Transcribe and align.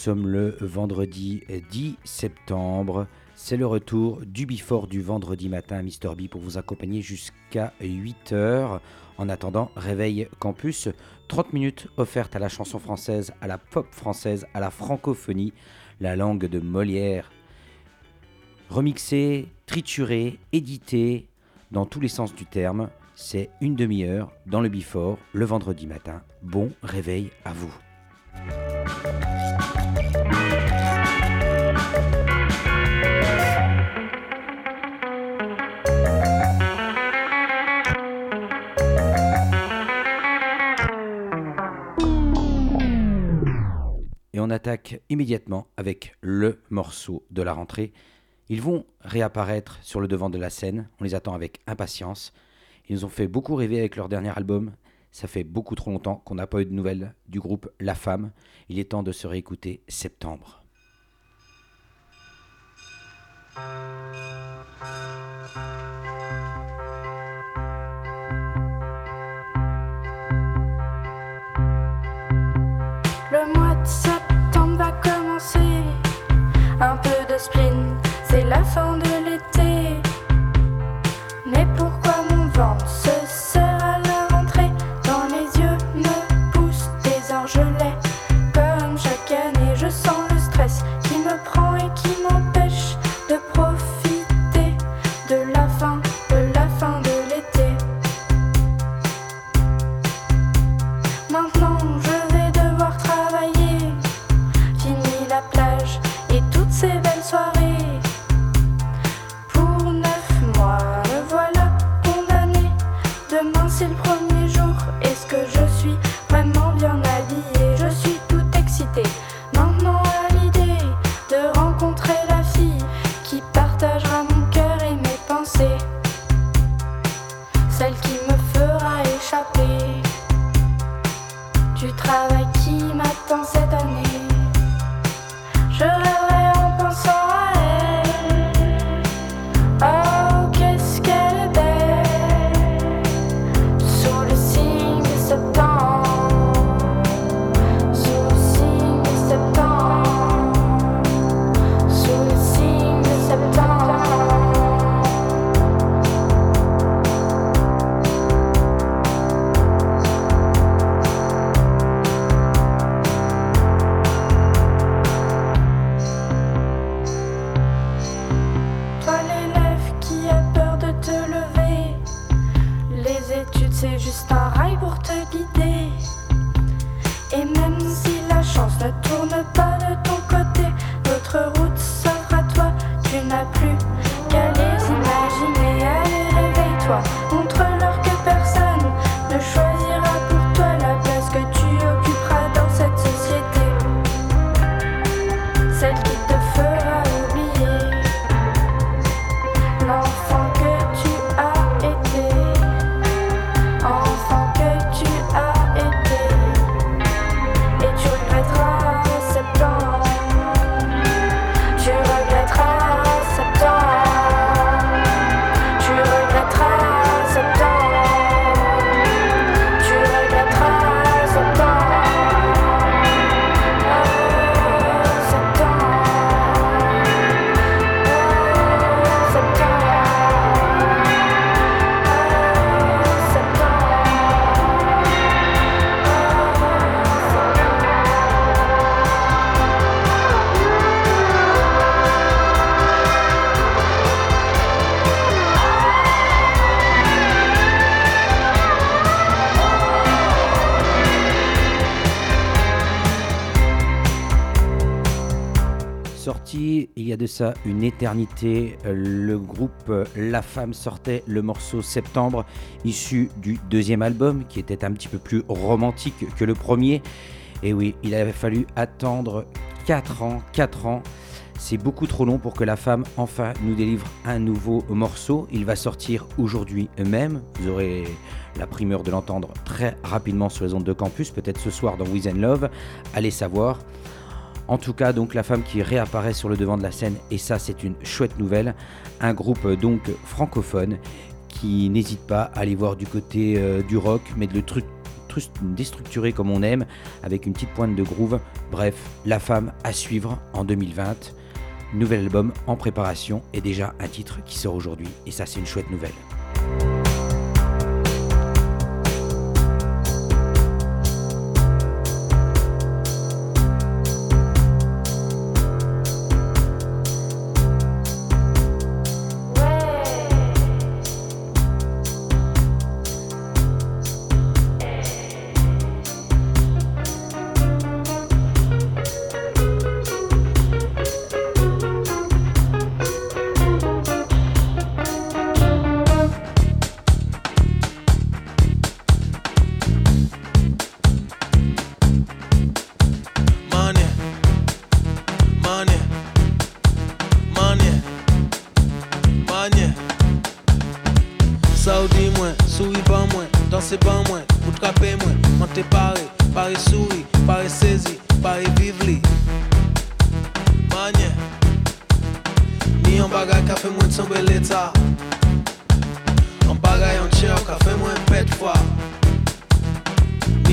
sommes 0.00 0.28
le 0.28 0.56
vendredi 0.62 1.42
10 1.70 1.96
septembre. 2.04 3.06
C'est 3.34 3.58
le 3.58 3.66
retour 3.66 4.22
du 4.24 4.46
Bifort 4.46 4.86
du 4.86 5.02
vendredi 5.02 5.50
matin 5.50 5.82
Mister 5.82 6.08
B 6.16 6.26
pour 6.26 6.40
vous 6.40 6.56
accompagner 6.56 7.02
jusqu'à 7.02 7.74
8h. 7.82 8.80
En 9.18 9.28
attendant, 9.28 9.70
réveil 9.76 10.26
campus, 10.38 10.88
30 11.28 11.52
minutes 11.52 11.88
offertes 11.98 12.34
à 12.34 12.38
la 12.38 12.48
chanson 12.48 12.78
française, 12.78 13.34
à 13.42 13.46
la 13.46 13.58
pop 13.58 13.86
française, 13.90 14.46
à 14.54 14.60
la 14.60 14.70
francophonie, 14.70 15.52
la 16.00 16.16
langue 16.16 16.46
de 16.46 16.60
Molière. 16.60 17.30
Remixée, 18.70 19.48
triturée, 19.66 20.38
éditée, 20.52 21.28
dans 21.72 21.84
tous 21.84 22.00
les 22.00 22.08
sens 22.08 22.34
du 22.34 22.46
terme. 22.46 22.88
C'est 23.16 23.50
une 23.60 23.76
demi-heure 23.76 24.32
dans 24.46 24.62
le 24.62 24.70
Bifort 24.70 25.18
le 25.34 25.44
vendredi 25.44 25.86
matin. 25.86 26.22
Bon 26.40 26.72
réveil 26.82 27.30
à 27.44 27.52
vous. 27.52 27.76
Et 44.32 44.38
on 44.38 44.48
attaque 44.48 45.02
immédiatement 45.10 45.66
avec 45.76 46.14
le 46.20 46.62
morceau 46.70 47.24
de 47.30 47.42
la 47.42 47.52
rentrée. 47.52 47.92
Ils 48.48 48.62
vont 48.62 48.86
réapparaître 49.00 49.78
sur 49.82 50.00
le 50.00 50.08
devant 50.08 50.30
de 50.30 50.38
la 50.38 50.50
scène, 50.50 50.88
on 51.00 51.04
les 51.04 51.14
attend 51.14 51.34
avec 51.34 51.60
impatience. 51.66 52.32
Ils 52.88 52.94
nous 52.94 53.04
ont 53.04 53.10
fait 53.10 53.28
beaucoup 53.28 53.54
rêver 53.54 53.78
avec 53.78 53.96
leur 53.96 54.08
dernier 54.08 54.30
album, 54.36 54.72
ça 55.12 55.28
fait 55.28 55.44
beaucoup 55.44 55.74
trop 55.74 55.90
longtemps 55.90 56.22
qu'on 56.24 56.34
n'a 56.34 56.46
pas 56.46 56.60
eu 56.60 56.66
de 56.66 56.72
nouvelles 56.72 57.14
du 57.28 57.40
groupe 57.40 57.68
La 57.80 57.94
Femme. 57.94 58.30
Il 58.68 58.78
est 58.78 58.90
temps 58.90 59.02
de 59.02 59.12
se 59.12 59.26
réécouter 59.26 59.82
Septembre. 59.88 60.62
Le 73.32 73.54
mois 73.54 73.74
de 73.74 73.86
septembre 73.86 74.76
va 74.76 74.92
commencer. 74.92 75.58
Un 76.80 76.96
peu 76.96 77.32
de 77.32 77.38
spleen, 77.38 77.96
c'est 78.24 78.44
la 78.44 78.62
fin 78.64 78.96
de 78.98 79.24
l'été. 79.24 79.59
Il 256.96 257.06
y 257.06 257.12
a 257.12 257.16
de 257.16 257.26
ça 257.26 257.52
une 257.66 257.82
éternité, 257.82 258.78
le 258.84 259.36
groupe 259.38 259.92
La 260.16 260.40
Femme 260.40 260.72
sortait 260.72 261.22
le 261.26 261.42
morceau 261.42 261.82
Septembre, 261.82 262.46
issu 262.84 263.28
du 263.36 263.58
deuxième 263.68 264.02
album, 264.02 264.44
qui 264.48 264.60
était 264.60 264.84
un 264.84 264.92
petit 264.92 265.08
peu 265.08 265.18
plus 265.18 265.42
romantique 265.48 266.24
que 266.36 266.44
le 266.44 266.54
premier. 266.54 267.02
Et 267.62 267.72
oui, 267.72 267.94
il 268.02 268.14
avait 268.14 268.32
fallu 268.32 268.66
attendre 268.76 269.44
4 269.86 270.22
ans, 270.22 270.42
4 270.52 270.86
ans. 270.86 271.02
C'est 271.58 271.76
beaucoup 271.76 272.06
trop 272.06 272.24
long 272.24 272.38
pour 272.38 272.54
que 272.54 272.64
La 272.64 272.76
Femme 272.76 273.04
enfin 273.18 273.52
nous 273.62 273.74
délivre 273.74 274.06
un 274.24 274.38
nouveau 274.38 274.82
morceau. 274.88 275.46
Il 275.52 275.66
va 275.66 275.76
sortir 275.76 276.26
aujourd'hui 276.38 276.88
même. 277.04 277.42
Vous 277.60 277.68
aurez 277.68 278.04
la 278.58 278.66
primeur 278.66 279.02
de 279.02 279.10
l'entendre 279.10 279.50
très 279.66 279.96
rapidement 280.02 280.48
sur 280.48 280.64
les 280.64 280.72
ondes 280.72 280.84
de 280.84 280.94
campus, 280.94 281.30
peut-être 281.30 281.60
ce 281.60 281.70
soir 281.70 281.98
dans 281.98 282.06
With 282.06 282.26
and 282.26 282.38
Love. 282.38 282.70
Allez 283.14 283.30
savoir. 283.30 283.78
En 284.70 284.78
tout 284.78 284.92
cas, 284.92 285.12
donc 285.12 285.34
la 285.34 285.42
femme 285.42 285.64
qui 285.64 285.82
réapparaît 285.82 286.32
sur 286.32 286.48
le 286.48 286.56
devant 286.56 286.78
de 286.78 286.84
la 286.84 286.92
scène, 286.92 287.16
et 287.32 287.38
ça 287.38 287.58
c'est 287.58 287.82
une 287.82 287.96
chouette 288.04 288.38
nouvelle, 288.38 288.76
un 289.20 289.34
groupe 289.34 289.64
euh, 289.64 289.74
donc 289.74 290.00
francophone 290.24 290.96
qui 291.48 291.90
n'hésite 291.90 292.24
pas 292.24 292.42
à 292.54 292.60
aller 292.60 292.76
voir 292.76 292.94
du 292.94 293.04
côté 293.04 293.56
euh, 293.58 293.82
du 293.82 293.96
rock, 293.96 294.22
mais 294.36 294.46
de 294.46 294.54
le 294.54 294.62
truc 294.62 294.84
déstructuré 295.62 296.32
comme 296.32 296.50
on 296.50 296.62
aime, 296.62 296.86
avec 297.24 297.46
une 297.46 297.52
petite 297.52 297.70
pointe 297.70 297.96
de 297.96 298.02
groove. 298.02 298.38
Bref, 298.70 298.94
La 299.26 299.40
Femme 299.40 299.72
à 299.82 299.92
suivre 299.92 300.38
en 300.52 300.64
2020. 300.64 301.34
Nouvel 301.94 302.20
album 302.20 302.52
en 302.68 302.76
préparation 302.76 303.42
et 303.52 303.60
déjà 303.60 303.94
un 303.98 304.06
titre 304.06 304.38
qui 304.44 304.56
sort 304.56 304.74
aujourd'hui. 304.74 305.08
Et 305.26 305.32
ça, 305.32 305.46
c'est 305.46 305.58
une 305.58 305.66
chouette 305.66 305.90
nouvelle. 305.90 306.99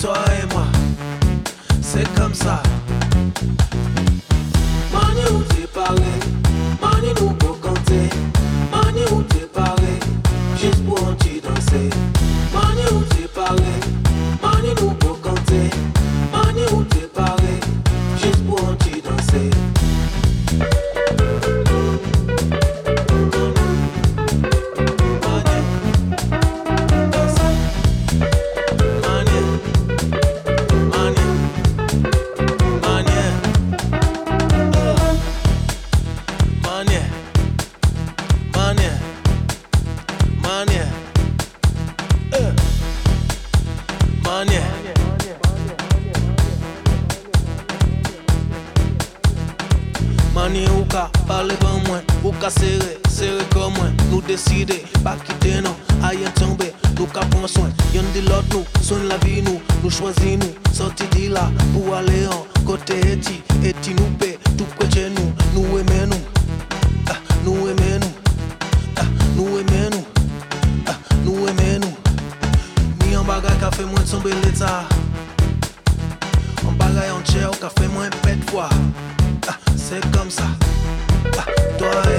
toi 0.00 0.16
et 0.42 0.46
moi, 0.52 0.66
c'est 1.80 2.06
comme 2.14 2.34
ça. 2.34 2.62
Il 81.78 82.15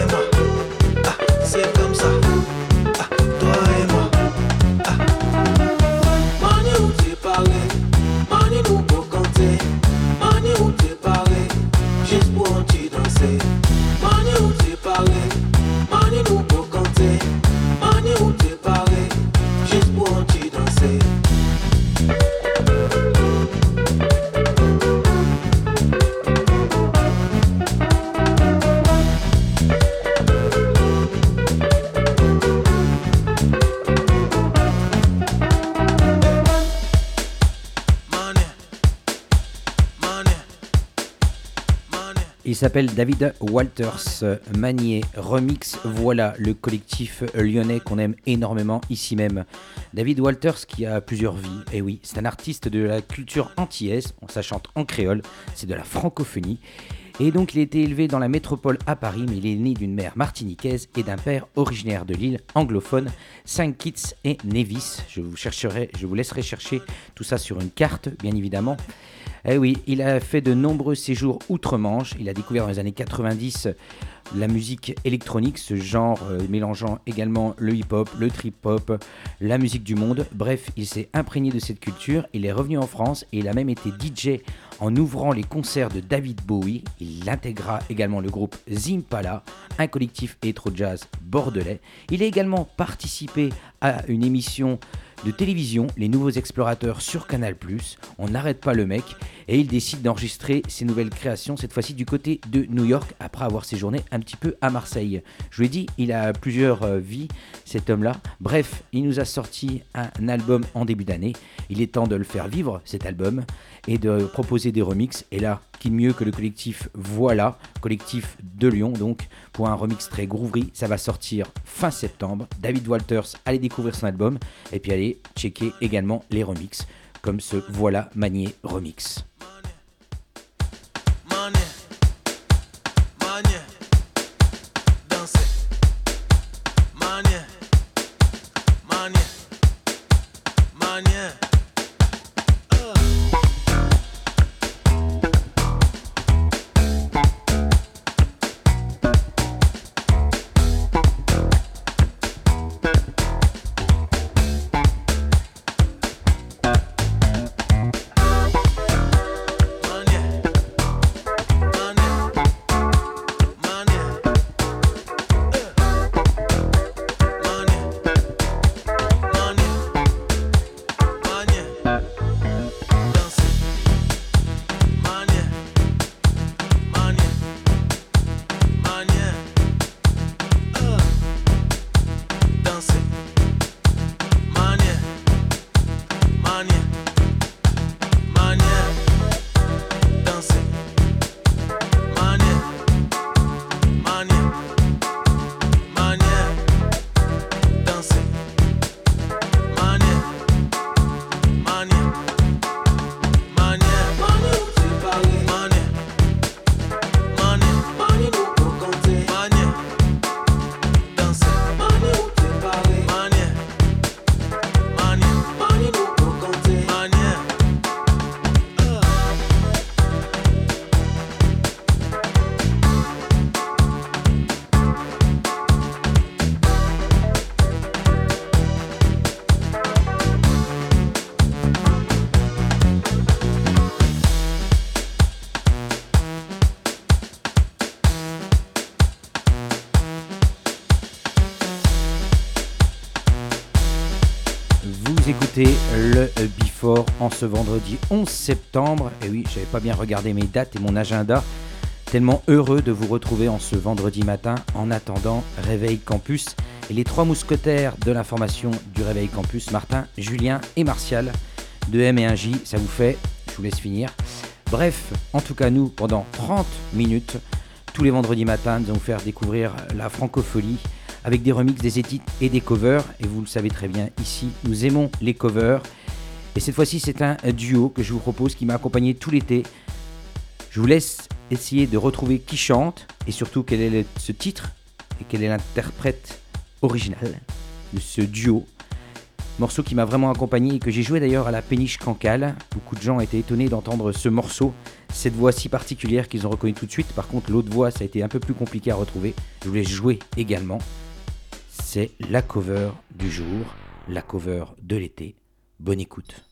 s'appelle 42.68 42.94
David 42.94 43.34
Walters, 43.40 44.26
Manier 44.58 45.00
Remix. 45.16 45.80
Voilà 45.86 46.34
le 46.38 46.54
collectif 46.54 47.24
lyonnais 47.34 47.80
qu'on 47.80 47.98
aime 47.98 48.16
énormément 48.26 48.82
ici 48.90 49.16
même. 49.16 49.46
David 49.94 50.20
Walters 50.20 50.68
qui 50.68 50.86
a 50.86 51.00
plusieurs 51.00 51.38
vies. 51.38 51.62
Et 51.72 51.78
eh 51.78 51.82
oui, 51.82 52.02
c'est 52.04 52.18
un 52.20 52.26
artiste 52.26 52.68
de 52.68 52.80
la 52.80 53.02
culture 53.02 53.54
antillaise. 53.56 54.14
Ça 54.28 54.42
chante 54.42 54.68
en 54.76 54.84
créole. 54.84 55.22
C'est 55.56 55.66
de 55.66 55.76
la 55.76 55.86
francophonie. 55.86 56.60
Et 57.22 57.32
donc 57.32 57.54
il 57.54 57.60
a 57.60 57.62
été 57.62 57.84
élevé 57.84 58.10
dans 58.10 58.20
la 58.20 58.28
métropole 58.28 58.78
à 58.86 58.98
Paris, 58.98 59.24
mais 59.30 59.38
il 59.38 59.46
est 59.46 59.56
né 59.56 59.74
d'une 59.74 59.94
mère 59.94 60.12
martiniquaise 60.18 60.90
et 60.98 61.04
d'un 61.04 61.16
père 61.16 61.48
originaire 61.56 62.04
de 62.04 62.16
l'île 62.16 62.42
anglophone, 62.54 63.10
Saint 63.46 63.72
Kitts 63.72 64.18
et 64.26 64.38
Nevis. 64.44 65.04
Je 65.08 65.22
vous 65.22 65.38
chercherai, 65.38 65.90
je 65.98 66.06
vous 66.06 66.16
laisserai 66.16 66.42
chercher 66.42 66.82
tout 67.16 67.24
ça 67.24 67.38
sur 67.38 67.62
une 67.62 67.72
carte, 67.72 68.10
bien 68.22 68.36
évidemment. 68.36 68.76
Eh 69.50 69.58
oui, 69.58 69.78
il 69.88 70.02
a 70.02 70.20
fait 70.20 70.42
de 70.42 70.54
nombreux 70.54 70.94
séjours 70.94 71.40
outre-Manche. 71.48 72.16
Il 72.20 72.28
a 72.28 72.34
découvert 72.34 72.64
dans 72.64 72.70
les 72.70 72.80
années 72.80 72.92
90 72.92 73.70
la 74.36 74.50
musique 74.50 74.94
électronique, 75.06 75.58
ce 75.58 75.78
genre 75.78 76.20
euh, 76.30 76.42
mélangeant 76.50 77.00
également 77.08 77.56
le 77.58 77.74
hip-hop, 77.74 78.10
le 78.20 78.30
trip-hop, 78.30 79.02
la 79.40 79.58
musique 79.58 79.86
du 79.86 79.96
monde. 79.96 80.26
Bref, 80.34 80.70
il 80.76 80.86
s'est 80.86 81.08
imprégné 81.14 81.50
de 81.50 81.60
cette 81.60 81.80
culture. 81.80 82.28
Il 82.34 82.46
est 82.46 82.52
revenu 82.52 82.78
en 82.78 82.88
France 82.88 83.26
et 83.32 83.40
il 83.40 83.48
a 83.48 83.54
même 83.54 83.70
été 83.70 83.90
DJ 83.90 84.42
en 84.82 84.94
ouvrant 84.98 85.32
les 85.32 85.44
concerts 85.44 85.88
de 85.88 86.02
David 86.02 86.42
Bowie. 86.46 86.84
Il 87.00 87.30
intégra 87.30 87.80
également 87.90 88.20
le 88.20 88.30
groupe 88.30 88.58
Zimpala, 88.70 89.44
un 89.80 89.88
collectif 89.88 90.38
électro-jazz 90.44 91.08
bordelais. 91.22 91.80
Il 92.12 92.22
a 92.22 92.26
également 92.26 92.68
participé 92.76 93.48
à 93.80 94.06
une 94.10 94.26
émission 94.26 94.78
de 95.26 95.32
télévision, 95.32 95.88
Les 95.98 96.10
Nouveaux 96.10 96.30
Explorateurs 96.30 97.02
sur 97.02 97.28
Canal+. 97.28 97.56
On 98.18 98.30
n'arrête 98.30 98.62
pas 98.62 98.74
le 98.74 98.86
mec. 98.86 99.04
Et 99.48 99.60
il 99.60 99.68
décide 99.68 100.02
d'enregistrer 100.02 100.62
ses 100.68 100.86
nouvelles 100.86 101.10
créations, 101.10 101.58
cette 101.58 101.74
fois-ci 101.74 101.94
du 101.94 102.06
côté 102.06 102.42
de 102.50 102.66
New 102.70 102.86
York, 102.86 103.14
après 103.20 103.46
avoir 103.46 103.66
séjourné 103.66 104.02
un 104.12 104.20
petit 104.20 104.36
peu 104.36 104.56
à 104.62 104.70
Marseille. 104.70 105.22
Je 105.50 105.58
vous 105.58 105.64
l'ai 105.64 105.70
dit, 105.70 105.88
il 105.98 106.12
a 106.12 106.34
plusieurs 106.34 106.84
euh, 106.84 107.00
vies, 107.00 107.28
cet 107.66 107.90
homme-là. 107.90 108.14
Bref, 108.40 108.84
il 108.94 109.04
nous 109.04 109.20
a 109.20 109.26
sorti 109.26 109.82
un 109.94 110.30
album 110.30 110.64
en 110.74 110.86
début 110.86 111.06
d'année. 111.06 111.34
Il 111.70 111.82
est 111.82 111.94
temps 111.94 112.08
de 112.08 112.16
le 112.16 112.24
faire 112.24 112.48
vivre, 112.48 112.82
cet 112.86 113.06
album, 113.06 113.44
et 113.88 113.98
de 113.98 114.26
proposer 114.26 114.72
des 114.72 114.82
remixes. 114.82 115.26
Et 115.32 115.40
là, 115.40 115.62
qui 115.80 115.92
mieux 115.92 116.14
que 116.14 116.24
le 116.24 116.32
collectif 116.32 116.90
Voilà, 116.94 117.58
collectif 117.82 118.38
de 118.42 118.68
Lyon, 118.68 118.92
donc 118.92 119.28
pour 119.54 119.70
un 119.70 119.74
remix 119.76 120.10
très 120.10 120.28
groovery. 120.28 120.70
Ça 120.74 120.88
va 120.88 120.98
sortir 120.98 121.48
fin 121.66 121.92
septembre. 121.92 122.48
David 122.60 122.88
Walters, 122.88 123.36
allez 123.46 123.60
découvrir 123.60 123.96
son 123.96 124.08
album, 124.08 124.38
et 124.72 124.80
puis 124.80 124.92
allez 124.92 125.20
checker 125.36 125.72
également 125.82 126.24
les 126.30 126.44
remixes, 126.44 126.88
comme 127.22 127.40
ce 127.40 127.58
Voilà 127.70 128.10
Manier 128.16 128.56
remix. 128.64 129.26
En 247.20 247.30
ce 247.30 247.46
vendredi 247.46 247.98
11 248.10 248.28
septembre. 248.28 249.12
Et 249.26 249.30
oui, 249.30 249.44
j'avais 249.54 249.66
pas 249.66 249.80
bien 249.80 249.96
regardé 249.96 250.34
mes 250.34 250.44
dates 250.44 250.76
et 250.76 250.80
mon 250.80 250.96
agenda. 250.96 251.44
Tellement 252.06 252.42
heureux 252.48 252.82
de 252.82 252.92
vous 252.92 253.08
retrouver 253.08 253.50
en 253.50 253.60
ce 253.60 253.76
vendredi 253.76 254.24
matin 254.24 254.56
en 254.76 254.92
attendant 254.92 255.44
Réveil 255.64 256.00
Campus 256.00 256.56
et 256.90 256.94
les 256.94 257.04
trois 257.04 257.26
mousquetaires 257.26 257.96
de 258.06 258.12
l'information 258.12 258.72
du 258.96 259.04
Réveil 259.04 259.28
Campus, 259.28 259.72
Martin, 259.72 260.08
Julien 260.18 260.62
et 260.78 260.84
Martial 260.84 261.32
de 261.90 262.00
M 262.00 262.18
et 262.20 262.28
1J. 262.28 262.66
Ça 262.66 262.78
vous 262.78 262.88
fait, 262.88 263.18
je 263.50 263.58
vous 263.58 263.64
laisse 263.64 263.80
finir. 263.80 264.10
Bref, 264.72 265.12
en 265.34 265.42
tout 265.42 265.56
cas 265.56 265.70
nous, 265.70 265.90
pendant 265.90 266.26
30 266.34 266.66
minutes, 266.94 267.38
tous 267.94 268.04
les 268.04 268.12
vendredis 268.12 268.46
matins, 268.46 268.80
nous 268.80 268.86
allons 268.86 268.94
vous 268.96 269.00
faire 269.00 269.22
découvrir 269.22 269.74
la 269.96 270.10
francophonie 270.10 270.78
avec 271.24 271.44
des 271.44 271.52
remixes, 271.52 271.82
des 271.82 272.00
edits 272.00 272.22
et 272.42 272.50
des 272.50 272.62
covers. 272.62 273.04
Et 273.20 273.28
vous 273.28 273.42
le 273.42 273.48
savez 273.48 273.70
très 273.70 273.88
bien, 273.88 274.10
ici, 274.22 274.50
nous 274.64 274.86
aimons 274.86 275.10
les 275.22 275.34
covers. 275.34 275.82
Et 276.58 276.60
cette 276.60 276.74
fois-ci, 276.74 277.00
c'est 277.00 277.22
un 277.22 277.38
duo 277.54 277.90
que 277.90 278.02
je 278.02 278.12
vous 278.12 278.18
propose 278.18 278.56
qui 278.56 278.66
m'a 278.66 278.74
accompagné 278.74 279.14
tout 279.14 279.30
l'été. 279.30 279.62
Je 280.72 280.80
vous 280.80 280.88
laisse 280.88 281.30
essayer 281.52 281.86
de 281.86 282.00
retrouver 282.00 282.40
qui 282.40 282.58
chante 282.58 283.06
et 283.28 283.32
surtout 283.32 283.62
quel 283.62 283.80
est 283.80 284.08
ce 284.20 284.32
titre 284.32 284.72
et 285.22 285.24
quel 285.30 285.44
est 285.44 285.50
l'interprète 285.50 286.42
original 286.82 287.40
de 287.94 288.00
ce 288.00 288.22
duo. 288.22 288.66
Morceau 289.60 289.84
qui 289.84 289.94
m'a 289.94 290.04
vraiment 290.04 290.32
accompagné 290.32 290.74
et 290.74 290.80
que 290.80 290.90
j'ai 290.90 291.04
joué 291.04 291.20
d'ailleurs 291.20 291.48
à 291.48 291.52
la 291.52 291.62
péniche 291.62 292.00
Cancale. 292.00 292.56
Beaucoup 292.72 292.96
de 292.96 293.02
gens 293.04 293.20
étaient 293.20 293.38
étonnés 293.38 293.70
d'entendre 293.70 294.12
ce 294.12 294.28
morceau, 294.28 294.74
cette 295.14 295.36
voix 295.36 295.52
si 295.52 295.70
particulière 295.70 296.28
qu'ils 296.28 296.48
ont 296.48 296.50
reconnu 296.50 296.74
tout 296.74 296.88
de 296.88 296.92
suite. 296.92 297.14
Par 297.14 297.28
contre, 297.28 297.52
l'autre 297.52 297.72
voix, 297.72 297.92
ça 297.92 298.02
a 298.02 298.06
été 298.06 298.24
un 298.24 298.30
peu 298.30 298.40
plus 298.40 298.56
compliqué 298.56 298.90
à 298.90 298.96
retrouver. 298.96 299.36
Je 299.64 299.70
voulais 299.70 299.84
jouer 299.84 300.18
également 300.38 300.80
c'est 301.70 302.10
la 302.32 302.42
cover 302.42 302.90
du 303.14 303.30
jour, 303.30 303.76
la 304.10 304.24
cover 304.24 304.64
de 304.82 304.96
l'été. 304.96 305.36
Bonne 305.80 306.00
écoute. 306.00 306.47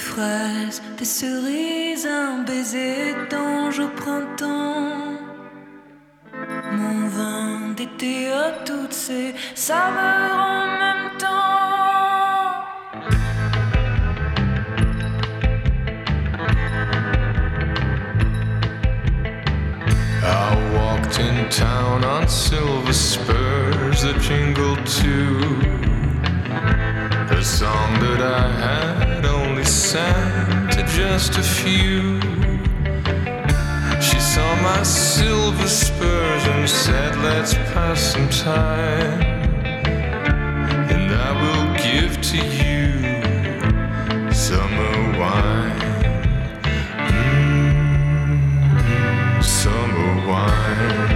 Fraises, 0.00 0.82
des 0.98 1.04
cerises, 1.04 2.06
un 2.06 2.42
baiser 2.42 3.14
d'ange 3.30 3.78
au 3.80 3.88
printemps. 3.88 5.18
Mon 6.72 7.08
vin 7.08 7.74
d'été 7.76 8.32
à 8.32 8.50
toutes 8.64 8.92
ces 8.92 9.34
saveurs 9.54 10.38
en 10.38 10.66
même 10.66 11.10
temps. 11.18 11.60
in 21.18 21.50
town 21.50 22.04
on 22.04 22.26
silver 22.28 22.92
spurs 22.92 24.02
that 24.02 24.18
jingled 24.20 24.86
too. 24.86 25.59
Just 31.12 31.36
a 31.38 31.42
few. 31.42 32.20
She 34.00 34.18
saw 34.32 34.50
my 34.62 34.80
silver 34.84 35.66
spurs 35.66 36.44
and 36.52 36.68
said, 36.68 37.16
Let's 37.16 37.54
pass 37.72 38.00
some 38.12 38.28
time. 38.28 39.20
And 40.94 41.06
I 41.28 41.30
will 41.42 41.66
give 41.88 42.12
to 42.30 42.38
you 42.62 42.84
summer 44.32 44.94
wine. 45.20 45.80
Mm-hmm. 48.78 49.42
summer 49.62 50.12
wine. 50.30 51.08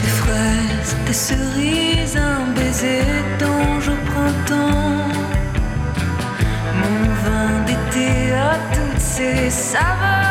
Des 0.00 0.14
fraises, 0.20 0.92
des 1.06 1.18
cerises, 1.28 2.16
un 2.16 2.52
baiser 2.54 3.04
d'ange 3.38 3.73
toutes 9.24 10.23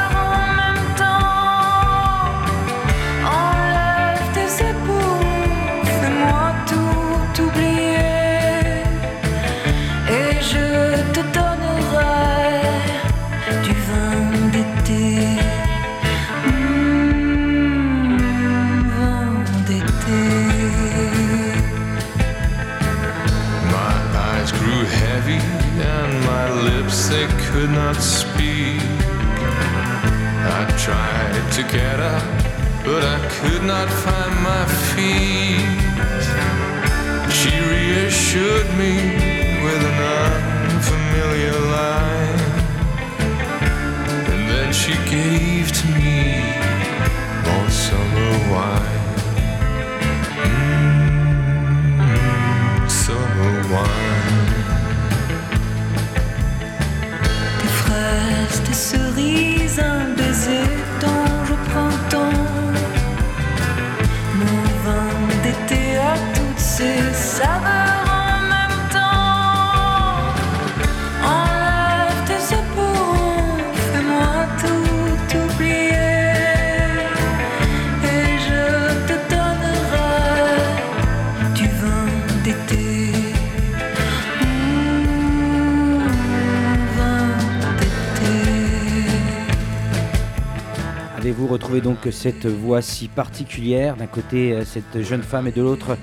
Avez-vous 91.34 91.48
retrouvé 91.52 91.82
donc 91.82 91.98
cette 92.12 92.46
voix 92.46 92.84
si 92.84 93.08
particulière? 93.08 93.96
D'un 93.96 94.06
côté, 94.06 94.54
euh, 94.54 94.64
cette 94.66 95.02
jeune 95.02 95.24
femme 95.24 95.48
et 95.48 95.52
de 95.52 95.64
l'autre, 95.64 95.98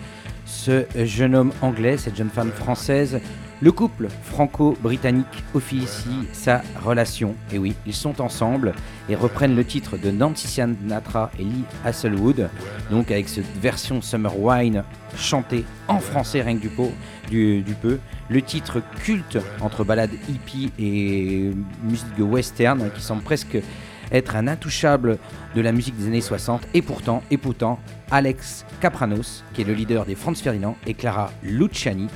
ce 0.45 0.87
jeune 0.97 1.37
homme 1.37 1.53
anglais, 1.63 1.97
cette 1.99 2.17
jeune 2.17 2.31
femme 2.31 2.51
française. 2.51 3.21
Le 3.61 3.71
couple 3.71 4.09
franco-britannique 4.25 5.45
officie 5.55 6.27
sa 6.33 6.63
relation. 6.85 7.37
Et 7.53 7.59
oui, 7.59 7.77
ils 7.87 7.95
sont 7.95 8.21
ensemble 8.21 8.73
et 9.09 9.15
reprennent 9.15 9.55
le 9.55 9.65
titre 9.65 9.97
de 9.97 10.11
Nancy 10.11 10.49
Sinatra 10.49 11.31
et 11.39 11.45
Lee 11.45 11.65
Hasselwood. 11.85 12.51
Donc 12.91 13.13
avec 13.13 13.29
cette 13.29 13.57
version 13.61 14.03
Summer 14.03 14.37
Wine 14.37 14.83
chantée 15.17 15.65
en 15.87 16.01
français 16.01 16.43
rien 16.43 16.57
que 16.57 16.67
du, 17.31 17.75
peu. 17.81 18.01
Le 18.29 18.43
titre 18.43 18.83
culte 19.05 19.39
entre 19.61 19.85
ballade 19.85 20.11
hippie 20.29 20.73
et 20.77 21.53
musique 21.85 22.09
western 22.19 22.91
qui 22.93 23.01
semble 23.01 23.23
presque 23.23 23.59
être 24.13 24.37
un 24.37 24.49
intouchable 24.49 25.19
de 25.55 25.61
la 25.61 25.73
musique 25.73 25.97
des 25.97 26.07
années 26.07 26.21
60 26.21 26.63
et 26.75 26.83
pourtant, 26.83 27.23
et 27.31 27.37
pourtant, 27.37 27.79
Alex 28.11 28.65
Capranos, 28.81 29.45
qui 29.55 29.63
est 29.63 29.65
le 29.65 29.75
leader 29.75 30.05
des 30.05 30.15
Franz 30.15 30.43
Ferdinand, 30.43 30.77
et 30.87 30.95
Clara 30.95 31.31
Luciani 31.43 32.09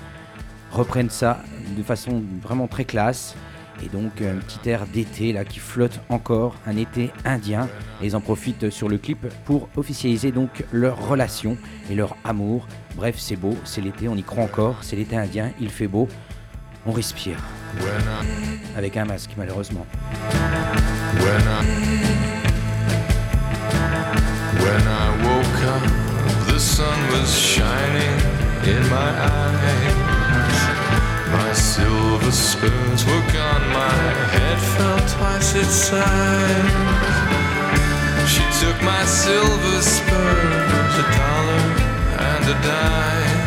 reprennent 0.70 1.10
ça 1.10 1.42
de 1.76 1.82
façon 1.82 2.22
vraiment 2.42 2.66
très 2.66 2.84
classe. 2.84 3.34
Et 3.84 3.88
donc 3.88 4.22
un 4.22 4.36
petit 4.36 4.68
air 4.68 4.86
d'été 4.86 5.32
là 5.32 5.44
qui 5.44 5.58
flotte 5.58 6.00
encore, 6.08 6.54
un 6.66 6.76
été 6.76 7.10
indien. 7.24 7.68
Et 8.00 8.06
ils 8.06 8.16
en 8.16 8.20
profitent 8.20 8.70
sur 8.70 8.88
le 8.88 8.98
clip 8.98 9.26
pour 9.44 9.68
officialiser 9.76 10.30
donc 10.30 10.64
leur 10.72 11.08
relation 11.08 11.56
et 11.90 11.94
leur 11.94 12.16
amour. 12.24 12.68
Bref, 12.96 13.16
c'est 13.18 13.36
beau, 13.36 13.56
c'est 13.64 13.80
l'été, 13.80 14.08
on 14.08 14.16
y 14.16 14.22
croit 14.22 14.44
encore, 14.44 14.76
c'est 14.82 14.96
l'été 14.96 15.16
indien, 15.16 15.50
il 15.60 15.70
fait 15.70 15.88
beau, 15.88 16.08
on 16.86 16.92
respire. 16.92 17.38
Avec 18.76 18.96
un 18.96 19.04
masque 19.04 19.32
malheureusement. 19.36 19.86
When 21.22 21.42
I, 21.58 21.62
when 24.64 24.84
I 25.04 25.06
woke 25.26 25.60
up, 25.74 25.84
the 26.46 26.58
sun 26.58 26.98
was 27.12 27.28
shining 27.38 28.16
in 28.66 28.82
my 28.88 29.10
eyes. 29.32 30.60
My 31.32 31.52
silver 31.52 32.30
spurs 32.30 33.04
were 33.06 33.26
gone, 33.32 33.66
my 33.70 33.94
head 34.34 34.58
felt 34.76 35.08
twice 35.16 35.54
its 35.54 35.76
size. 35.88 37.14
She 38.32 38.44
took 38.60 38.80
my 38.82 39.04
silver 39.04 39.82
spurs, 39.82 40.94
a 41.02 41.06
dollar 41.18 41.64
and 42.30 42.44
a 42.54 42.56
dime, 42.68 43.46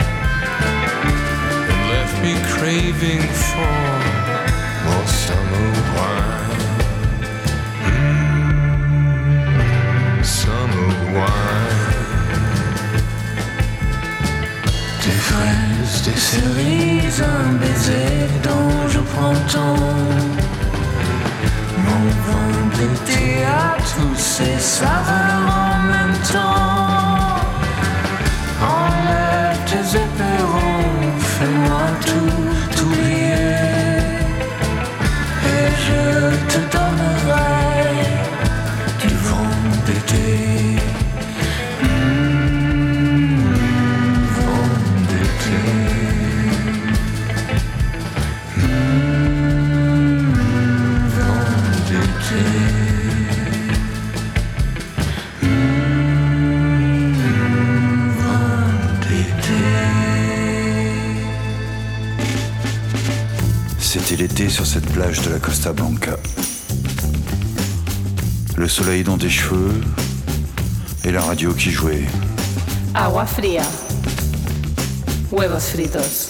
and 1.72 1.82
left 1.92 2.16
me 2.24 2.34
craving 2.54 3.22
for 3.22 3.97
Des 15.04 15.12
fraises, 15.12 16.04
des 16.04 16.20
cerises, 16.20 17.24
un 17.24 17.54
baiser 17.54 18.28
d'ange 18.44 18.98
au 18.98 19.02
printemps. 19.02 19.76
Mon 21.86 22.04
vin 22.26 22.54
d'été 22.78 23.44
à 23.46 23.78
tous 23.82 24.16
ces 24.16 24.60
saveurs 24.60 25.48
en 25.50 25.80
même 25.92 26.18
temps. 26.32 26.87
Sur 64.38 64.66
cette 64.66 64.86
plage 64.94 65.22
de 65.24 65.32
la 65.32 65.40
Costa 65.40 65.74
Blanca. 65.74 66.16
Le 68.56 68.68
soleil 68.68 69.04
dans 69.04 69.18
tes 69.18 69.30
cheveux 69.30 69.82
et 71.04 71.12
la 71.12 71.22
radio 71.22 71.54
qui 71.54 71.72
jouait. 71.72 72.06
Agua 72.94 73.26
fría. 73.26 73.64
Huevos 75.32 75.60
fritos. 75.60 76.30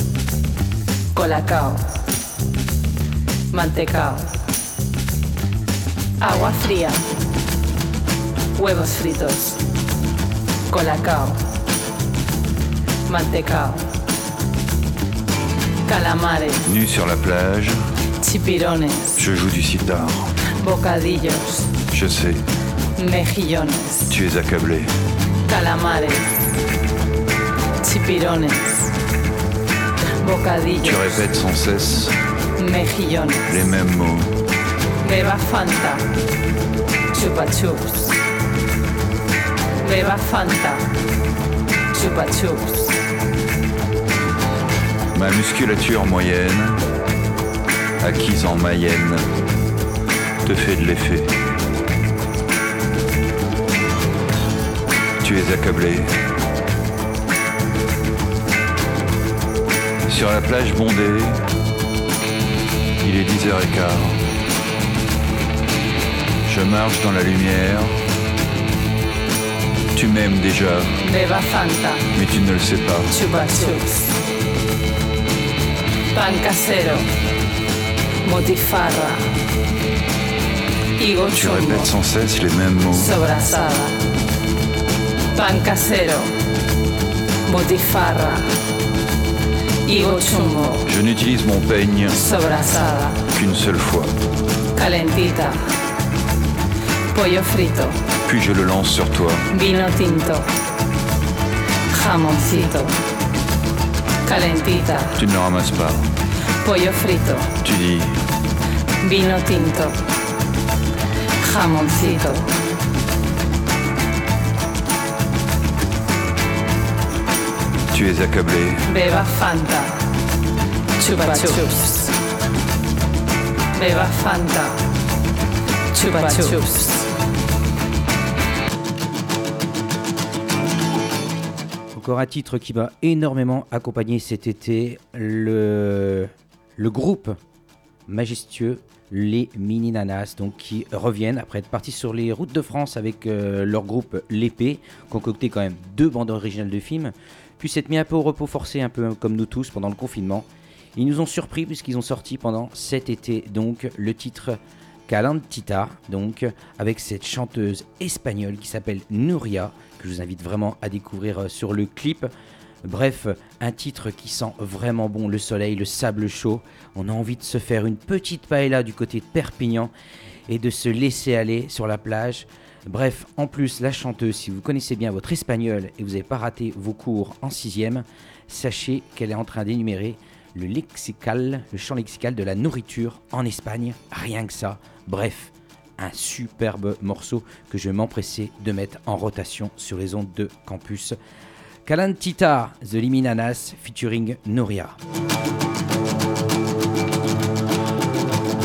Colacao. 1.13 1.76
Mantecao. 3.52 4.15
Agua 6.20 6.52
fría. 6.62 6.89
Huevos 8.58 8.89
fritos. 9.00 9.58
Colacao. 10.72 11.28
Mantecao. 13.12 13.74
Calamares. 15.88 16.54
Nu 16.74 16.86
sur 16.86 17.06
la 17.06 17.15
plage, 17.15 17.70
Chipirones. 18.38 18.88
je 19.17 19.34
joue 19.34 19.50
du 19.50 19.63
sitar. 19.63 20.06
Bocadillos. 20.63 21.65
Je 21.91 22.06
sais, 22.06 22.36
Mejillones. 23.12 23.67
tu 24.12 24.28
es 24.28 24.38
accablé. 24.38 24.82
Calamares. 25.50 26.08
Chipirones. 27.84 28.47
Bocadillos. 30.28 30.84
Tu 30.84 30.93
répètes 30.95 31.36
sans 31.36 31.56
cesse 31.56 32.10
Mejillones. 32.71 33.32
les 33.54 33.63
mêmes 33.63 33.95
mots. 33.97 34.19
Beba 35.10 35.36
Fanta. 35.52 35.97
Chupa 37.19 37.45
chups. 37.47 38.12
Beba 39.89 40.15
Fanta. 40.30 40.73
Chupa 42.00 42.26
chups. 42.28 42.88
Ma 45.17 45.32
musculature 45.32 46.06
moyenne, 46.06 46.52
acquise 48.06 48.46
en 48.46 48.56
Mayenne, 48.56 49.16
te 50.46 50.54
fait 50.54 50.76
de 50.76 50.86
l'effet. 50.86 51.24
Tu 55.24 55.38
es 55.38 55.54
accablé. 55.54 55.96
Sur 60.10 60.32
la 60.32 60.42
plage 60.42 60.74
bondée, 60.74 61.22
il 63.08 63.16
est 63.18 63.24
10h15. 63.24 63.92
Je 66.56 66.62
marche 66.62 67.02
dans 67.04 67.12
la 67.12 67.22
lumière. 67.24 67.80
Tu 69.96 70.08
m'aimes 70.08 70.40
déjà, 70.40 70.80
Beba 71.12 71.40
Fanta. 71.42 71.94
mais 72.20 72.26
tu 72.26 72.40
ne 72.42 72.52
le 72.54 72.60
sais 72.60 72.78
pas. 72.78 73.02
Chupa 73.12 73.46
chups. 73.48 74.12
Pan 76.16 76.34
casero. 76.44 77.37
Motifarra. 78.30 79.10
Higo 81.00 81.28
Tu 81.36 81.48
répètes 81.48 81.86
sans 81.86 82.04
cesse 82.04 82.40
les 82.42 82.50
mêmes 82.56 82.80
mots. 82.84 82.94
Sobrasada. 82.94 83.70
pan 85.38 85.60
casero, 85.63 86.20
botifarra, 87.52 88.32
higo 89.88 90.20
chumbo, 90.20 90.74
Je 90.88 91.02
n'utilise 91.02 91.46
mon 91.46 91.60
peigne 91.60 92.10
sobrasada, 92.10 93.12
qu'une 93.38 93.54
seule 93.54 93.78
fois, 93.78 94.04
calentita, 94.76 95.52
pollo 97.16 97.44
frito, 97.44 97.84
puis 98.28 98.42
je 98.42 98.52
le 98.52 98.63
lance 98.63 98.90
sur 98.90 99.08
toi. 99.12 99.32
vino 99.60 99.86
tinto, 99.96 100.42
jamoncito, 102.04 102.84
calentita, 104.28 104.98
Tu 105.20 105.28
ne 105.28 105.34
le 105.34 105.38
ramasses 105.40 105.72
pas. 105.72 105.92
Pollo 106.68 106.92
frito, 106.92 107.34
Tu 107.64 107.72
dis. 107.78 108.02
Vino 109.08 109.38
tinto, 109.46 109.90
jamoncito, 111.54 112.34
Tu 117.96 118.10
es 118.10 118.20
accablé. 118.20 118.76
beba 118.94 119.24
Fanta, 119.24 119.82
chupa 121.00 121.34
chups, 121.34 122.10
beba 123.80 124.06
Fanta, 124.22 124.66
chupa 125.96 126.28
chups. 126.30 126.90
Encore 131.96 132.20
un 132.20 132.26
titre 132.26 132.58
qui 132.58 132.74
va 132.74 132.92
énormément 133.02 133.66
accompagner 133.72 134.20
cet 134.20 134.48
été 134.48 134.98
le, 135.14 136.28
le 136.78 136.92
groupe 136.92 137.32
majestueux 138.08 138.80
Les 139.12 139.50
Mini 139.58 139.92
Nanas, 139.92 140.36
donc 140.38 140.56
qui 140.58 140.86
reviennent 140.92 141.40
après 141.40 141.60
être 141.60 141.70
partis 141.70 141.92
sur 141.92 142.13
les 142.13 142.32
routes 142.32 142.54
de 142.54 142.62
France 142.62 142.98
avec 142.98 143.26
euh, 143.26 143.66
leur 143.66 143.84
groupe 143.84 144.22
L'Épée, 144.30 144.80
concocté 145.10 145.50
quand 145.50 145.62
même 145.62 145.76
deux 145.96 146.10
bandes 146.10 146.30
originales 146.30 146.70
de 146.70 146.80
films, 146.80 147.12
puis 147.58 147.68
s'être 147.68 147.90
mis 147.90 147.98
un 147.98 148.06
peu 148.06 148.16
au 148.16 148.22
repos 148.22 148.48
forcé, 148.48 148.82
un 148.82 148.90
peu 148.90 149.16
comme 149.16 149.36
nous 149.36 149.48
tous 149.48 149.72
pendant 149.72 149.90
le 149.90 149.96
confinement. 149.96 150.46
Ils 150.96 151.08
nous 151.08 151.20
ont 151.20 151.26
surpris 151.26 151.66
puisqu'ils 151.66 151.98
ont 151.98 152.02
sorti 152.02 152.38
pendant 152.38 152.70
cet 152.74 153.10
été 153.10 153.44
donc 153.52 153.90
le 153.98 154.13
titre 154.13 154.58
Calantita, 155.08 155.90
donc 156.10 156.46
avec 156.78 157.00
cette 157.00 157.26
chanteuse 157.26 157.86
espagnole 158.00 158.58
qui 158.58 158.68
s'appelle 158.68 159.00
Nuria, 159.10 159.72
que 160.00 160.08
je 160.08 160.13
vous 160.13 160.22
invite 160.22 160.44
vraiment 160.44 160.78
à 160.82 160.90
découvrir 160.90 161.40
euh, 161.40 161.48
sur 161.48 161.74
le 161.74 161.88
clip. 161.88 162.26
Bref, 162.84 163.28
un 163.60 163.72
titre 163.72 164.12
qui 164.12 164.30
sent 164.30 164.54
vraiment 164.60 165.10
bon 165.10 165.28
le 165.28 165.38
soleil, 165.38 165.76
le 165.76 165.86
sable 165.86 166.28
chaud. 166.28 166.62
On 166.96 167.10
a 167.10 167.12
envie 167.12 167.36
de 167.36 167.44
se 167.44 167.58
faire 167.58 167.86
une 167.86 167.98
petite 167.98 168.46
paella 168.46 168.84
du 168.84 168.94
côté 168.94 169.20
de 169.20 169.26
Perpignan 169.26 169.90
et 170.48 170.60
de 170.60 170.70
se 170.70 170.90
laisser 170.90 171.36
aller 171.36 171.66
sur 171.70 171.88
la 171.88 171.98
plage. 171.98 172.48
Bref, 172.86 173.26
en 173.36 173.48
plus, 173.48 173.82
la 173.82 173.92
chanteuse, 173.92 174.36
si 174.36 174.50
vous 174.50 174.62
connaissez 174.62 174.96
bien 174.96 175.12
votre 175.12 175.34
espagnol 175.34 175.90
et 175.98 176.04
vous 176.04 176.12
n'avez 176.12 176.24
pas 176.24 176.38
raté 176.38 176.74
vos 176.76 176.94
cours 176.94 177.36
en 177.42 177.50
sixième, 177.50 178.04
sachez 178.48 179.04
qu'elle 179.16 179.32
est 179.32 179.36
en 179.36 179.44
train 179.44 179.66
d'énumérer 179.66 180.16
le 180.56 180.68
lexical, 180.68 181.63
le 181.72 181.78
champ 181.78 181.96
lexical 181.96 182.34
de 182.36 182.44
la 182.44 182.56
nourriture 182.56 183.22
en 183.32 183.46
Espagne. 183.46 183.94
Rien 184.12 184.46
que 184.48 184.54
ça. 184.54 184.80
Bref, 185.08 185.52
un 185.98 186.12
superbe 186.13 186.96
morceau 187.02 187.44
que 187.70 187.78
je 187.78 187.90
vais 187.90 187.96
m'empresser 187.96 188.52
de 188.63 188.72
mettre 188.72 189.00
en 189.06 189.18
rotation 189.18 189.72
sur 189.76 189.98
les 189.98 190.16
ondes 190.16 190.32
de 190.36 190.50
campus. 190.66 191.13
Calantita, 191.88 192.73
The 192.82 193.00
Liminanas 193.00 193.73
featuring 193.82 194.36
Noria. 194.45 194.89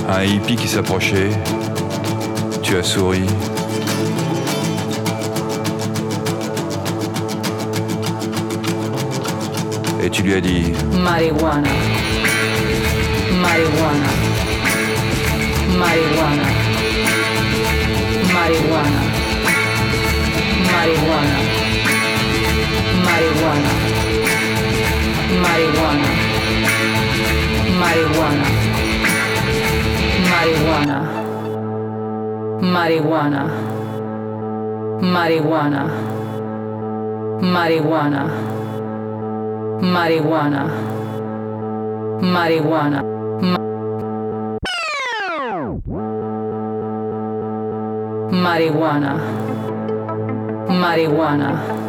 Un 0.08 0.24
hippie 0.24 0.56
qui 0.56 0.66
s'approchait. 0.66 1.30
Tu 2.64 2.74
as 2.74 2.82
souri. 2.82 3.22
Et 10.02 10.10
tu 10.10 10.24
lui 10.24 10.34
as 10.34 10.40
dit 10.40 10.72
Marihuana. 10.92 11.68
Marihuana. 13.40 14.08
Marihuana. 15.78 16.61
marijuana. 32.82 33.42
Marijuana. 35.14 35.82
Marijuana. 37.54 38.22
Marijuana. 39.94 40.62
Marijuana. 42.34 43.02
Marijuana. 48.44 49.12
Marijuana. 50.82 51.81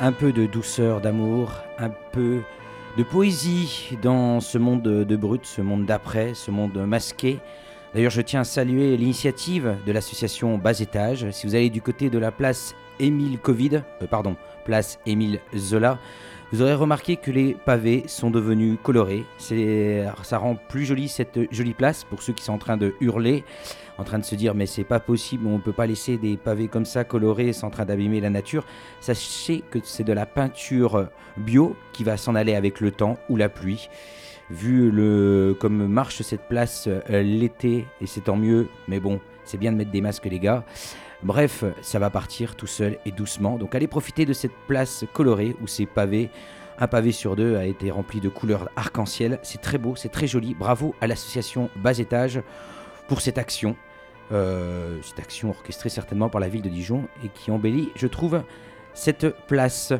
Un 0.00 0.12
peu 0.12 0.32
de 0.32 0.46
douceur, 0.46 1.00
d'amour, 1.00 1.52
un 1.78 1.90
peu 2.12 2.40
de 2.96 3.02
poésie 3.02 3.98
dans 4.02 4.40
ce 4.40 4.56
monde 4.56 4.82
de 4.82 5.16
brut, 5.16 5.44
ce 5.44 5.60
monde 5.60 5.84
d'après, 5.84 6.32
ce 6.34 6.50
monde 6.50 6.76
masqué. 6.86 7.38
D'ailleurs, 7.94 8.10
je 8.10 8.22
tiens 8.22 8.40
à 8.40 8.44
saluer 8.44 8.96
l'initiative 8.96 9.76
de 9.84 9.92
l'association 9.92 10.56
Bas 10.56 10.80
Étage. 10.80 11.30
Si 11.32 11.46
vous 11.46 11.54
allez 11.54 11.70
du 11.70 11.82
côté 11.82 12.08
de 12.08 12.18
la 12.18 12.30
place 12.32 12.74
Émile 12.98 13.38
Covid, 13.38 13.82
euh, 14.00 14.06
pardon, 14.08 14.36
place 14.64 14.98
Émile 15.06 15.40
Zola, 15.56 15.98
vous 16.52 16.62
aurez 16.62 16.74
remarqué 16.74 17.16
que 17.16 17.30
les 17.30 17.54
pavés 17.54 18.04
sont 18.06 18.30
devenus 18.30 18.78
colorés. 18.82 19.24
Ça 19.38 20.38
rend 20.38 20.56
plus 20.56 20.84
jolie 20.84 21.08
cette 21.08 21.52
jolie 21.52 21.74
place 21.74 22.04
pour 22.04 22.22
ceux 22.22 22.32
qui 22.32 22.42
sont 22.42 22.54
en 22.54 22.58
train 22.58 22.76
de 22.76 22.94
hurler, 23.00 23.44
en 24.00 24.04
train 24.04 24.18
de 24.18 24.24
se 24.24 24.34
dire 24.34 24.54
mais 24.54 24.66
c'est 24.66 24.84
pas 24.84 24.98
possible, 24.98 25.46
on 25.46 25.58
ne 25.58 25.62
peut 25.62 25.72
pas 25.72 25.86
laisser 25.86 26.16
des 26.16 26.36
pavés 26.36 26.68
comme 26.68 26.86
ça 26.86 27.04
colorés, 27.04 27.52
c'est 27.52 27.64
en 27.64 27.70
train 27.70 27.84
d'abîmer 27.84 28.20
la 28.20 28.30
nature. 28.30 28.64
Sachez 29.00 29.62
que 29.70 29.78
c'est 29.84 30.04
de 30.04 30.12
la 30.12 30.26
peinture 30.26 31.08
bio 31.36 31.76
qui 31.92 32.02
va 32.02 32.16
s'en 32.16 32.34
aller 32.34 32.54
avec 32.54 32.80
le 32.80 32.90
temps 32.90 33.18
ou 33.28 33.36
la 33.36 33.48
pluie. 33.48 33.88
Vu 34.50 34.90
le 34.90 35.54
comme 35.60 35.86
marche 35.86 36.22
cette 36.22 36.48
place 36.48 36.88
euh, 36.88 37.22
l'été 37.22 37.86
et 38.00 38.06
c'est 38.06 38.22
tant 38.22 38.36
mieux, 38.36 38.68
mais 38.88 38.98
bon, 38.98 39.20
c'est 39.44 39.58
bien 39.58 39.70
de 39.70 39.76
mettre 39.76 39.92
des 39.92 40.00
masques 40.00 40.24
les 40.24 40.40
gars. 40.40 40.64
Bref, 41.22 41.64
ça 41.82 41.98
va 41.98 42.08
partir 42.08 42.56
tout 42.56 42.66
seul 42.66 42.96
et 43.04 43.12
doucement. 43.12 43.58
Donc 43.58 43.74
allez 43.74 43.86
profiter 43.86 44.24
de 44.24 44.32
cette 44.32 44.56
place 44.66 45.04
colorée 45.12 45.54
où 45.60 45.66
ces 45.66 45.84
pavés, 45.84 46.30
un 46.78 46.86
pavé 46.86 47.12
sur 47.12 47.36
deux 47.36 47.56
a 47.56 47.66
été 47.66 47.90
rempli 47.90 48.20
de 48.20 48.30
couleurs 48.30 48.70
arc-en-ciel. 48.76 49.38
C'est 49.42 49.60
très 49.60 49.76
beau, 49.76 49.94
c'est 49.94 50.08
très 50.08 50.26
joli. 50.26 50.54
Bravo 50.54 50.94
à 51.02 51.06
l'association 51.06 51.68
Bas 51.76 51.98
Étage 51.98 52.40
pour 53.06 53.20
cette 53.20 53.38
action. 53.38 53.76
Euh, 54.32 54.98
cette 55.02 55.18
action 55.18 55.50
orchestrée 55.50 55.88
certainement 55.88 56.28
par 56.28 56.40
la 56.40 56.48
ville 56.48 56.62
de 56.62 56.68
Dijon 56.68 57.08
et 57.24 57.28
qui 57.28 57.50
embellit, 57.50 57.90
je 57.96 58.06
trouve, 58.06 58.42
cette 58.94 59.28
place. 59.46 59.92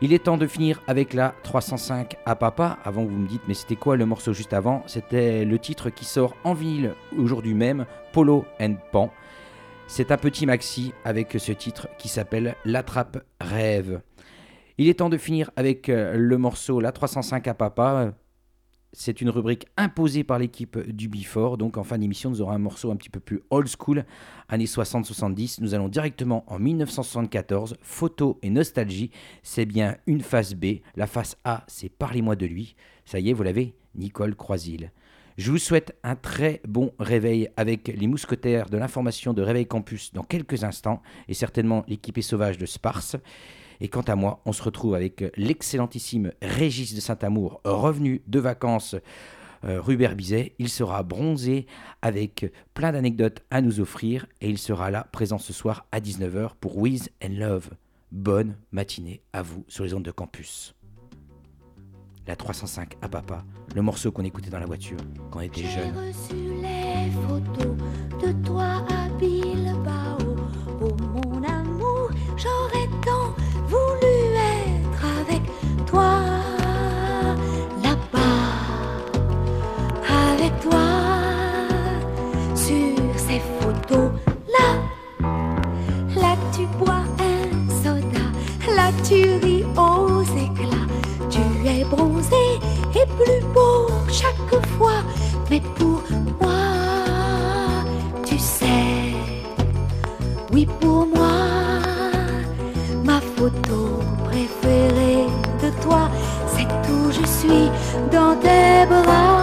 Il 0.00 0.12
est 0.12 0.24
temps 0.24 0.36
de 0.36 0.46
finir 0.46 0.80
avec 0.86 1.12
la 1.12 1.34
305 1.42 2.16
à 2.24 2.36
papa. 2.36 2.78
Avant 2.84 3.04
que 3.04 3.10
vous 3.10 3.18
me 3.18 3.26
dites, 3.26 3.42
mais 3.48 3.54
c'était 3.54 3.74
quoi 3.74 3.96
le 3.96 4.06
morceau 4.06 4.32
juste 4.32 4.52
avant? 4.52 4.84
C'était 4.86 5.44
le 5.44 5.58
titre 5.58 5.90
qui 5.90 6.04
sort 6.04 6.36
en 6.44 6.54
ville 6.54 6.94
aujourd'hui 7.18 7.54
même, 7.54 7.84
Polo 8.12 8.44
and 8.60 8.76
Pan. 8.92 9.10
C'est 9.88 10.12
un 10.12 10.18
petit 10.18 10.46
maxi 10.46 10.92
avec 11.04 11.32
ce 11.38 11.50
titre 11.50 11.88
qui 11.98 12.08
s'appelle 12.08 12.54
L'attrape 12.64 13.24
rêve. 13.40 14.00
Il 14.76 14.88
est 14.88 15.00
temps 15.00 15.08
de 15.08 15.18
finir 15.18 15.50
avec 15.56 15.88
euh, 15.88 16.14
le 16.16 16.38
morceau 16.38 16.78
La 16.78 16.92
305 16.92 17.48
à 17.48 17.54
papa. 17.54 18.12
C'est 18.92 19.20
une 19.20 19.28
rubrique 19.28 19.66
imposée 19.76 20.24
par 20.24 20.38
l'équipe 20.38 20.78
du 20.78 21.08
Before. 21.08 21.58
Donc 21.58 21.76
en 21.76 21.84
fin 21.84 21.98
d'émission, 21.98 22.30
nous 22.30 22.40
aurons 22.40 22.52
un 22.52 22.58
morceau 22.58 22.90
un 22.90 22.96
petit 22.96 23.10
peu 23.10 23.20
plus 23.20 23.42
old 23.50 23.68
school, 23.68 24.04
années 24.48 24.64
60-70. 24.64 25.60
Nous 25.60 25.74
allons 25.74 25.88
directement 25.88 26.44
en 26.46 26.58
1974, 26.58 27.76
photo 27.82 28.38
et 28.42 28.48
nostalgie. 28.48 29.10
C'est 29.42 29.66
bien 29.66 29.98
une 30.06 30.22
face 30.22 30.54
B. 30.54 30.78
La 30.96 31.06
face 31.06 31.36
A, 31.44 31.64
c'est 31.66 31.90
Parlez-moi 31.90 32.34
de 32.34 32.46
lui. 32.46 32.76
Ça 33.04 33.20
y 33.20 33.28
est, 33.28 33.34
vous 33.34 33.42
l'avez 33.42 33.74
Nicole 33.94 34.34
Croisil. 34.34 34.90
Je 35.36 35.52
vous 35.52 35.58
souhaite 35.58 35.96
un 36.02 36.16
très 36.16 36.60
bon 36.66 36.92
réveil 36.98 37.48
avec 37.56 37.88
les 37.88 38.06
mousquetaires 38.08 38.70
de 38.70 38.76
l'information 38.76 39.34
de 39.34 39.42
Réveil 39.42 39.66
Campus 39.66 40.12
dans 40.12 40.24
quelques 40.24 40.64
instants 40.64 41.00
et 41.28 41.34
certainement 41.34 41.84
l'équipée 41.86 42.22
sauvage 42.22 42.58
de 42.58 42.66
Sparse. 42.66 43.16
Et 43.80 43.88
quant 43.88 44.02
à 44.02 44.16
moi, 44.16 44.40
on 44.44 44.52
se 44.52 44.62
retrouve 44.62 44.94
avec 44.94 45.24
l'excellentissime 45.36 46.32
Régis 46.42 46.94
de 46.94 47.00
Saint-Amour, 47.00 47.60
revenu 47.64 48.22
de 48.26 48.40
vacances 48.40 48.96
euh, 49.64 49.80
rue 49.80 49.96
Berbizet. 49.96 50.54
Il 50.58 50.68
sera 50.68 51.02
bronzé 51.02 51.66
avec 52.02 52.52
plein 52.74 52.92
d'anecdotes 52.92 53.42
à 53.50 53.60
nous 53.60 53.80
offrir 53.80 54.26
et 54.40 54.48
il 54.48 54.58
sera 54.58 54.90
là 54.90 55.06
présent 55.12 55.38
ce 55.38 55.52
soir 55.52 55.86
à 55.92 56.00
19h 56.00 56.50
pour 56.60 56.78
Wiz 56.78 57.10
and 57.22 57.34
Love. 57.38 57.70
Bonne 58.10 58.56
matinée 58.72 59.20
à 59.32 59.42
vous 59.42 59.64
sur 59.68 59.84
les 59.84 59.94
ondes 59.94 60.04
de 60.04 60.10
campus 60.10 60.74
la 62.28 62.36
305 62.36 62.94
à 63.00 63.08
papa, 63.08 63.42
le 63.74 63.82
morceau 63.82 64.12
qu'on 64.12 64.22
écoutait 64.22 64.50
dans 64.50 64.58
la 64.60 64.66
voiture 64.66 64.98
quand 65.30 65.38
on 65.38 65.42
était 65.42 65.64
jeune. 65.64 65.94
Mais 95.50 95.60
pour 95.76 96.02
moi, 96.40 96.52
tu 98.24 98.38
sais, 98.38 99.14
oui 100.52 100.66
pour 100.80 101.06
moi, 101.06 101.38
ma 103.04 103.20
photo 103.20 104.00
préférée 104.24 105.26
de 105.62 105.70
toi, 105.82 106.10
c'est 106.46 106.68
où 106.90 107.10
je 107.10 107.26
suis 107.26 107.70
dans 108.12 108.36
tes 108.36 108.86
bras. 108.86 109.37